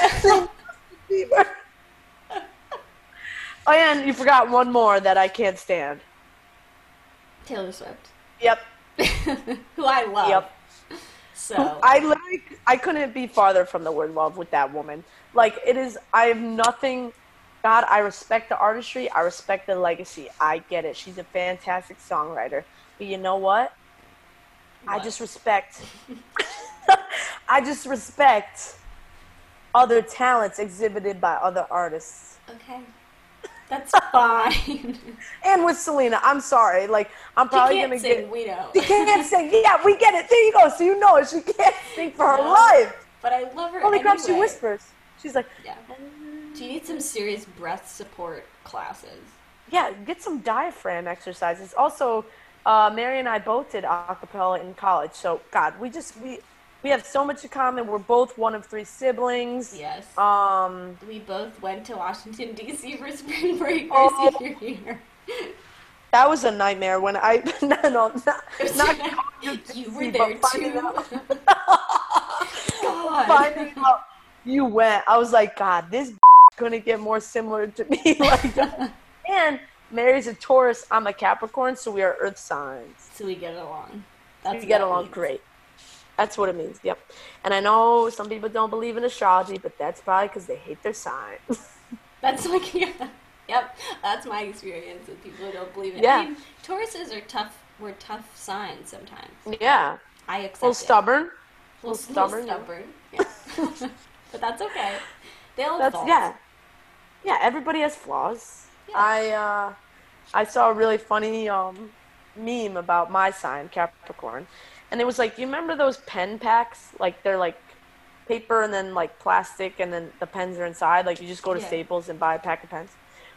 Bieber. 1.11 1.47
Oh, 3.66 3.72
and 3.72 4.07
you 4.07 4.12
forgot 4.12 4.50
one 4.50 4.70
more 4.72 5.00
that 5.00 5.16
I 5.16 5.29
can't 5.29 5.59
stand. 5.59 6.00
Taylor 7.46 7.72
Swift, 7.72 8.09
Yep. 8.40 8.59
who 9.77 9.85
I 9.85 10.05
love. 10.05 10.29
Yep. 10.29 10.53
So 11.35 11.79
I 11.83 11.98
like 11.98 12.61
I 12.66 12.77
couldn't 12.77 13.12
be 13.12 13.27
farther 13.27 13.64
from 13.64 13.85
the 13.85 13.92
word 13.92 14.12
love 14.14 14.37
with 14.37 14.50
that 14.53 14.72
woman. 14.72 15.05
Like, 15.35 15.59
it 15.66 15.77
is, 15.77 15.98
I 16.12 16.27
have 16.27 16.38
nothing. 16.40 17.12
God, 17.62 17.85
I 17.90 17.98
respect 17.98 18.48
the 18.50 18.59
artistry. 18.59 19.11
I 19.11 19.20
respect 19.22 19.66
the 19.66 19.74
legacy. 19.74 20.29
I 20.40 20.59
get 20.59 20.85
it. 20.85 20.96
She's 20.96 21.18
a 21.18 21.24
fantastic 21.24 21.98
songwriter. 21.98 22.64
But 22.98 23.07
you 23.09 23.18
know 23.18 23.37
what? 23.37 23.72
I 24.87 24.96
What? 24.96 25.05
just 25.05 25.20
respect. 25.20 25.83
I 27.48 27.61
just 27.62 27.87
respect 27.87 28.77
other 29.74 30.03
talents 30.03 30.59
exhibited 30.59 31.20
by 31.20 31.35
other 31.35 31.66
artists. 31.70 32.38
okay, 32.48 32.81
that's 33.68 33.92
fine. 34.12 34.98
And 35.44 35.64
with 35.64 35.79
Selena, 35.79 36.20
I'm 36.22 36.40
sorry. 36.40 36.87
Like, 36.87 37.11
I'm 37.37 37.48
probably 37.48 37.81
gonna 37.81 37.98
sing. 37.98 38.20
get. 38.22 38.31
We 38.31 38.46
know. 38.46 38.70
She 38.74 38.81
can't 38.81 39.24
sing. 39.27 39.50
Yeah, 39.53 39.79
we 39.85 39.96
get 39.98 40.14
it. 40.14 40.29
There 40.31 40.44
you 40.44 40.53
go. 40.53 40.68
So 40.70 40.85
you 40.85 40.98
know 40.98 41.16
it. 41.16 41.29
She 41.29 41.40
can't 41.40 41.74
sing 41.94 42.12
for 42.12 42.27
her 42.27 42.38
No. 42.38 42.53
life. 42.53 43.07
But 43.22 43.33
I 43.33 43.50
love 43.53 43.72
her. 43.72 43.81
Holy 43.81 44.00
crap, 44.00 44.18
she 44.20 44.33
whispers. 44.33 44.81
She's 45.22 45.35
like, 45.35 45.46
Yeah. 45.64 45.74
Do 46.55 46.64
you 46.64 46.72
need 46.72 46.87
some 46.87 47.00
serious 47.00 47.44
breath 47.44 47.88
support 47.90 48.46
classes? 48.64 49.20
yeah, 49.70 49.90
get 50.07 50.22
some 50.22 50.38
diaphragm 50.40 51.07
exercises. 51.09 51.74
Also, 51.77 52.24
uh, 52.64 52.90
Mary 52.94 53.18
and 53.18 53.29
I 53.29 53.38
both 53.38 53.72
did 53.72 53.85
acapella 53.85 54.61
in 54.61 54.74
college. 54.74 55.12
So, 55.14 55.40
God, 55.50 55.79
we 55.81 55.90
just 55.90 56.16
we 56.20 56.38
we 56.85 56.90
have 56.90 57.05
so 57.05 57.25
much 57.25 57.42
in 57.42 57.49
common. 57.51 57.87
We're 57.87 57.99
both 57.99 58.37
one 58.38 58.55
of 58.55 58.66
three 58.66 58.85
siblings. 58.85 59.75
Yes. 59.77 60.07
Um, 60.18 60.97
we 61.09 61.18
both 61.18 61.61
went 61.62 61.85
to 61.87 61.97
Washington 61.97 62.53
D.C. 62.53 62.97
for 62.99 63.11
spring 63.11 63.59
break 63.59 63.88
Oh. 63.90 64.31
senior 64.38 64.57
year. 64.61 65.01
that 66.12 66.29
was 66.29 66.44
a 66.44 66.51
nightmare 66.51 67.01
when 67.01 67.16
I 67.16 67.42
no 67.62 67.77
no 67.88 68.12
not, 68.27 68.44
not 68.77 68.97
you 69.75 69.90
were 69.90 70.11
there 70.12 70.37
finding 70.37 70.73
too. 70.73 70.79
out- 70.79 71.11
God. 72.83 73.27
finding 73.27 73.73
out 73.79 74.01
you 74.44 74.66
went. 74.66 75.03
I 75.09 75.16
was 75.16 75.33
like, 75.33 75.57
God, 75.57 75.90
this 75.90 76.12
gonna 76.59 76.79
get 76.79 77.01
more 77.01 77.18
similar 77.18 77.66
to 77.66 77.85
me. 77.87 78.16
like, 78.20 78.57
and 79.29 79.59
Mary's 79.90 80.27
a 80.27 80.35
Taurus. 80.35 80.87
I'm 80.90 81.07
a 81.07 81.12
Capricorn, 81.14 81.77
so 81.77 81.90
we 81.90 82.03
are 82.03 82.14
Earth 82.20 82.38
signs. 82.38 83.09
So 83.14 83.25
we 83.25 83.35
get 83.37 83.55
along. 83.55 84.05
we 84.53 84.66
get 84.66 84.83
along 84.83 85.05
means. 85.05 85.14
great. 85.14 85.40
That's 86.16 86.38
what 86.38 86.48
it 86.48 86.57
means. 86.57 86.79
Yep. 86.83 86.98
And 87.42 87.53
I 87.53 87.61
know 87.61 88.09
some 88.11 88.29
people 88.29 88.48
don't 88.48 88.70
believe 88.70 88.96
in 88.96 89.05
astrology, 89.05 89.59
but 89.59 89.77
that's 89.79 90.00
probably 90.00 90.29
because 90.29 90.46
they 90.46 90.57
hate 90.57 90.83
their 90.83 90.94
sign. 90.94 91.38
That's 92.20 92.46
like 92.46 92.72
yeah. 92.83 93.09
Yep, 93.48 93.77
that's 94.03 94.24
my 94.24 94.44
experience 94.44 95.07
with 95.07 95.22
people 95.22 95.44
who 95.44 95.53
don't 95.53 95.74
believe 95.74 95.92
in 95.92 95.98
it. 95.98 96.05
Yeah. 96.05 96.16
I 96.20 96.24
mean, 96.24 96.37
Tauruses 96.62 97.14
are 97.14 97.20
tough. 97.20 97.62
We're 97.79 97.92
tough 97.92 98.35
signs 98.35 98.88
sometimes. 98.88 99.29
Yeah. 99.61 99.98
I 100.27 100.38
accept 100.38 100.62
little 100.62 100.70
it. 100.72 100.74
stubborn. 100.77 101.22
A 101.83 101.87
little, 101.87 101.90
little 101.90 101.94
stubborn, 101.96 102.44
stubborn. 102.44 102.85
yeah. 103.12 103.24
stubborn. 103.53 103.74
Yeah. 103.81 103.88
but 104.33 104.40
that's 104.40 104.62
okay. 104.62 104.96
They'll 105.57 105.79
That's 105.79 105.94
evolve. 105.94 106.09
yeah. 106.09 106.33
Yeah, 107.24 107.38
everybody 107.42 107.81
has 107.81 107.94
flaws. 107.94 108.66
Yeah. 108.88 108.94
I 108.96 109.31
uh 109.31 109.72
I 110.33 110.44
saw 110.44 110.70
a 110.70 110.72
really 110.72 110.98
funny 110.98 111.48
um 111.48 111.90
meme 112.37 112.77
about 112.77 113.11
my 113.11 113.31
sign, 113.31 113.68
Capricorn. 113.68 114.46
And 114.90 115.01
it 115.01 115.07
was 115.07 115.18
like, 115.18 115.38
you 115.38 115.47
remember 115.47 115.75
those 115.77 115.99
pen 115.99 116.38
packs? 116.38 116.90
Like 116.99 117.23
they're 117.23 117.38
like 117.38 117.61
paper 118.29 118.62
and 118.62 118.73
then 118.73 118.94
like 118.94 119.18
plastic 119.18 119.81
and 119.81 119.92
then 119.92 120.12
the 120.20 120.27
pens 120.27 120.59
are 120.59 120.66
inside. 120.66 121.07
Like 121.07 121.20
you 121.20 121.29
just 121.29 121.42
go 121.42 121.55
to 121.55 121.61
Yeah. 121.61 121.66
Staples 121.66 122.09
and 122.09 122.18
buy 122.18 122.35
a 122.35 122.38
pack 122.38 122.64
of 122.64 122.70
pens. 122.70 122.90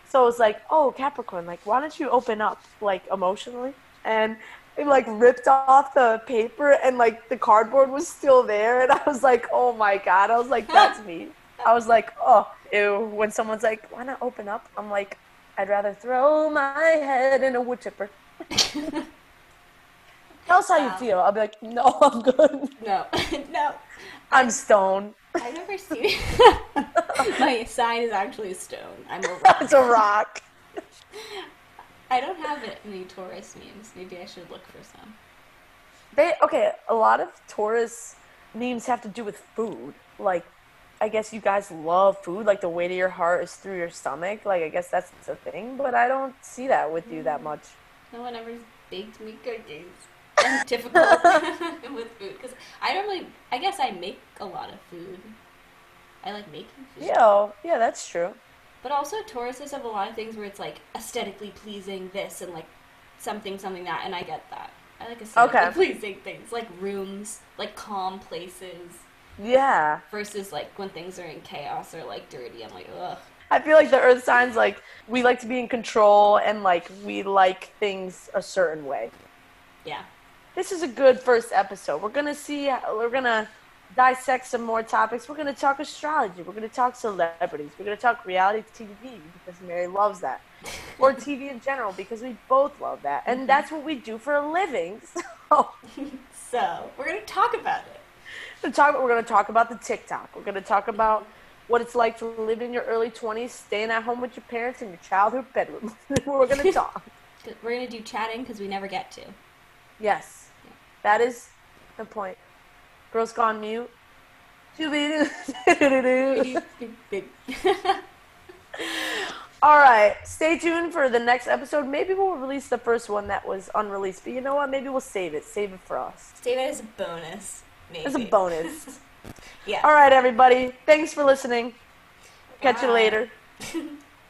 So 0.09 0.21
it 0.23 0.25
was 0.25 0.39
like, 0.39 0.61
oh 0.69 0.93
Capricorn, 0.95 1.45
like 1.45 1.59
why 1.65 1.79
don't 1.79 1.99
you 1.99 2.09
open 2.09 2.41
up 2.41 2.61
like 2.81 3.03
emotionally? 3.11 3.73
And 4.05 4.37
it 4.77 4.85
like 4.87 5.05
ripped 5.07 5.47
off 5.47 5.93
the 5.93 6.21
paper 6.27 6.77
and 6.83 6.97
like 6.97 7.27
the 7.29 7.37
cardboard 7.37 7.89
was 7.89 8.07
still 8.07 8.43
there 8.43 8.81
and 8.81 8.91
I 8.91 9.01
was 9.05 9.23
like, 9.23 9.47
oh 9.51 9.73
my 9.73 9.97
god. 9.97 10.29
I 10.29 10.37
was 10.37 10.47
like, 10.49 10.67
that's 10.67 11.03
me. 11.05 11.29
I 11.65 11.73
was 11.73 11.87
like, 11.87 12.13
oh, 12.21 12.49
ew. 12.71 13.09
When 13.11 13.31
someone's 13.31 13.63
like, 13.63 13.91
why 13.91 14.03
not 14.03 14.21
open 14.21 14.47
up? 14.47 14.69
I'm 14.77 14.89
like, 14.89 15.17
I'd 15.57 15.69
rather 15.69 15.93
throw 15.93 16.49
my 16.51 16.79
head 16.79 17.43
in 17.43 17.55
a 17.55 17.61
wood 17.61 17.81
chipper. 17.81 18.09
Tell 20.47 20.59
us 20.59 20.69
how 20.69 20.77
you 20.77 20.89
um, 20.89 20.97
feel. 20.97 21.19
I'll 21.19 21.33
be 21.33 21.41
like, 21.41 21.61
no, 21.61 21.83
I'm 22.01 22.21
good. 22.21 22.69
No, 22.85 23.05
no. 23.51 23.75
I'm 24.31 24.49
stone. 24.49 25.13
I've 25.35 25.53
never 25.53 25.77
seen. 25.77 26.17
My 27.39 27.65
sign 27.65 28.03
is 28.03 28.11
actually 28.11 28.51
a 28.51 28.55
stone. 28.55 29.05
I'm 29.09 29.23
a 29.25 29.27
rock. 29.27 29.57
it's 29.61 29.73
a 29.73 29.81
rock. 29.81 30.41
I 32.09 32.21
don't 32.21 32.39
have 32.39 32.63
any 32.85 33.03
Taurus 33.03 33.55
memes. 33.55 33.91
Maybe 33.95 34.17
I 34.17 34.25
should 34.25 34.49
look 34.49 34.65
for 34.67 34.81
some. 34.83 35.13
They 36.15 36.33
okay. 36.41 36.71
A 36.87 36.95
lot 36.95 37.19
of 37.19 37.29
Taurus 37.49 38.15
memes 38.53 38.85
have 38.85 39.01
to 39.01 39.09
do 39.09 39.25
with 39.25 39.37
food. 39.55 39.93
Like, 40.17 40.45
I 41.01 41.09
guess 41.09 41.33
you 41.33 41.41
guys 41.41 41.71
love 41.71 42.17
food. 42.23 42.45
Like 42.45 42.61
the 42.61 42.69
weight 42.69 42.91
of 42.91 42.97
your 42.97 43.09
heart 43.09 43.43
is 43.43 43.53
through 43.55 43.77
your 43.77 43.89
stomach. 43.89 44.45
Like 44.45 44.63
I 44.63 44.69
guess 44.69 44.87
that's 44.87 45.11
the 45.25 45.35
thing. 45.35 45.75
But 45.75 45.93
I 45.93 46.07
don't 46.07 46.35
see 46.41 46.67
that 46.67 46.91
with 46.91 47.11
you 47.11 47.23
that 47.23 47.41
mm. 47.41 47.43
much. 47.43 47.63
No 48.13 48.21
one 48.21 48.35
ever 48.35 48.53
baked 48.89 49.19
me 49.19 49.37
cookies. 49.43 49.85
I'm 50.47 50.59
difficult 50.65 51.23
with 51.93 52.09
food 52.19 52.33
because 52.39 52.55
I 52.81 52.93
don't 52.93 53.07
really. 53.07 53.27
I 53.51 53.57
guess 53.57 53.79
I 53.79 53.91
make 53.91 54.19
a 54.39 54.45
lot 54.45 54.69
of 54.69 54.79
food. 54.89 55.19
I 56.23 56.31
like 56.31 56.51
making 56.51 56.85
food. 56.95 57.05
Yeah, 57.05 57.51
yeah, 57.63 57.77
that's 57.77 58.07
true. 58.09 58.33
But 58.81 58.91
also, 58.91 59.17
Tauruses 59.23 59.71
have 59.71 59.85
a 59.85 59.87
lot 59.87 60.09
of 60.09 60.15
things 60.15 60.35
where 60.35 60.45
it's 60.45 60.59
like 60.59 60.77
aesthetically 60.95 61.51
pleasing 61.51 62.09
this 62.13 62.41
and 62.41 62.53
like 62.53 62.67
something, 63.17 63.59
something 63.59 63.83
that, 63.85 64.03
and 64.05 64.15
I 64.15 64.23
get 64.23 64.49
that. 64.49 64.71
I 64.99 65.07
like 65.07 65.21
aesthetically 65.21 65.67
Okay. 65.67 65.69
pleasing 65.69 66.21
things, 66.21 66.51
like 66.51 66.67
rooms, 66.79 67.41
like 67.57 67.75
calm 67.75 68.19
places, 68.19 69.03
Yeah. 69.37 70.01
versus 70.11 70.51
like 70.51 70.77
when 70.77 70.89
things 70.89 71.19
are 71.19 71.25
in 71.25 71.41
chaos 71.41 71.93
or 71.93 72.03
like 72.03 72.29
dirty. 72.29 72.63
I'm 72.63 72.71
like, 72.73 72.89
ugh. 72.97 73.17
I 73.49 73.61
feel 73.61 73.75
like 73.77 73.91
the 73.91 73.99
earth 73.99 74.23
signs 74.23 74.55
like 74.55 74.81
we 75.07 75.23
like 75.23 75.39
to 75.41 75.47
be 75.47 75.59
in 75.59 75.69
control 75.69 76.37
and 76.37 76.63
like 76.63 76.89
we 76.89 77.23
like 77.23 77.75
things 77.79 78.29
a 78.33 78.41
certain 78.41 78.85
way. 78.85 79.11
Yeah. 79.85 80.03
This 80.57 80.71
is 80.71 80.81
a 80.81 80.87
good 80.87 81.19
first 81.19 81.51
episode. 81.51 82.01
We're 82.01 82.09
gonna 82.09 82.33
see. 82.33 82.73
We're 82.89 83.11
gonna 83.11 83.47
dissect 83.95 84.47
some 84.47 84.63
more 84.63 84.81
topics. 84.81 85.29
We're 85.29 85.35
gonna 85.35 85.53
talk 85.53 85.79
astrology. 85.79 86.41
We're 86.41 86.53
gonna 86.55 86.67
talk 86.67 86.95
celebrities. 86.95 87.69
We're 87.77 87.85
gonna 87.85 87.95
talk 87.95 88.25
reality 88.25 88.63
TV 88.75 89.19
because 89.33 89.61
Mary 89.61 89.85
loves 89.85 90.19
that, 90.21 90.41
or 90.99 91.13
TV 91.13 91.51
in 91.51 91.61
general 91.61 91.91
because 91.91 92.23
we 92.23 92.35
both 92.49 92.81
love 92.81 93.03
that, 93.03 93.21
and 93.27 93.41
mm-hmm. 93.41 93.45
that's 93.45 93.71
what 93.71 93.83
we 93.83 93.93
do 93.93 94.17
for 94.17 94.33
a 94.33 94.51
living. 94.51 94.99
So 95.49 95.69
So 96.49 96.89
we're 96.97 97.05
gonna 97.05 97.21
talk 97.21 97.53
about 97.53 97.83
it. 97.93 98.01
we're, 98.63 98.71
talk, 98.71 98.95
we're 98.99 99.09
gonna 99.09 99.21
talk 99.21 99.49
about 99.49 99.69
the 99.69 99.77
TikTok. 99.77 100.35
We're 100.35 100.41
gonna 100.41 100.59
talk 100.59 100.87
about 100.87 101.27
what 101.67 101.81
it's 101.81 101.93
like 101.93 102.17
to 102.17 102.25
live 102.25 102.63
in 102.63 102.73
your 102.73 102.83
early 102.83 103.11
20s, 103.11 103.51
staying 103.51 103.91
at 103.91 104.01
home 104.01 104.21
with 104.21 104.35
your 104.35 104.43
parents 104.49 104.81
in 104.81 104.89
your 104.89 104.99
childhood 105.07 105.45
bedroom. 105.53 105.95
we're 106.25 106.47
gonna 106.47 106.73
talk. 106.73 107.05
We're 107.61 107.75
gonna 107.75 107.87
do 107.87 108.01
chatting 108.01 108.41
because 108.41 108.59
we 108.59 108.67
never 108.67 108.87
get 108.87 109.11
to. 109.11 109.21
Yes, 109.99 110.46
that 111.07 111.21
is 111.21 111.47
the 111.95 112.03
point. 112.03 112.37
Girls 113.13 113.31
gone 113.31 113.61
mute. 113.61 113.89
All 119.63 119.79
right, 119.79 120.17
stay 120.25 120.59
tuned 120.59 120.91
for 120.91 121.07
the 121.07 121.19
next 121.19 121.47
episode. 121.47 121.87
Maybe 121.87 122.13
we'll 122.13 122.35
release 122.35 122.67
the 122.67 122.77
first 122.77 123.09
one 123.09 123.29
that 123.29 123.47
was 123.47 123.69
unreleased, 123.73 124.25
but 124.25 124.33
you 124.33 124.41
know 124.41 124.55
what? 124.55 124.69
Maybe 124.69 124.89
we'll 124.89 124.99
save 124.99 125.33
it. 125.33 125.45
Save 125.45 125.71
it 125.71 125.79
for 125.85 125.97
us. 125.97 126.33
Save 126.41 126.57
it 126.57 126.69
as 126.69 126.81
a 126.81 126.83
bonus. 126.83 127.63
Maybe. 127.89 128.05
As 128.05 128.15
a 128.15 128.25
bonus. 128.25 128.99
Yeah. 129.65 129.81
All 129.83 129.91
right, 129.91 130.13
everybody. 130.13 130.71
Thanks 130.85 131.13
for 131.13 131.25
listening. 131.25 131.73
Catch 132.61 132.81
you 132.81 132.89
later. 132.89 133.29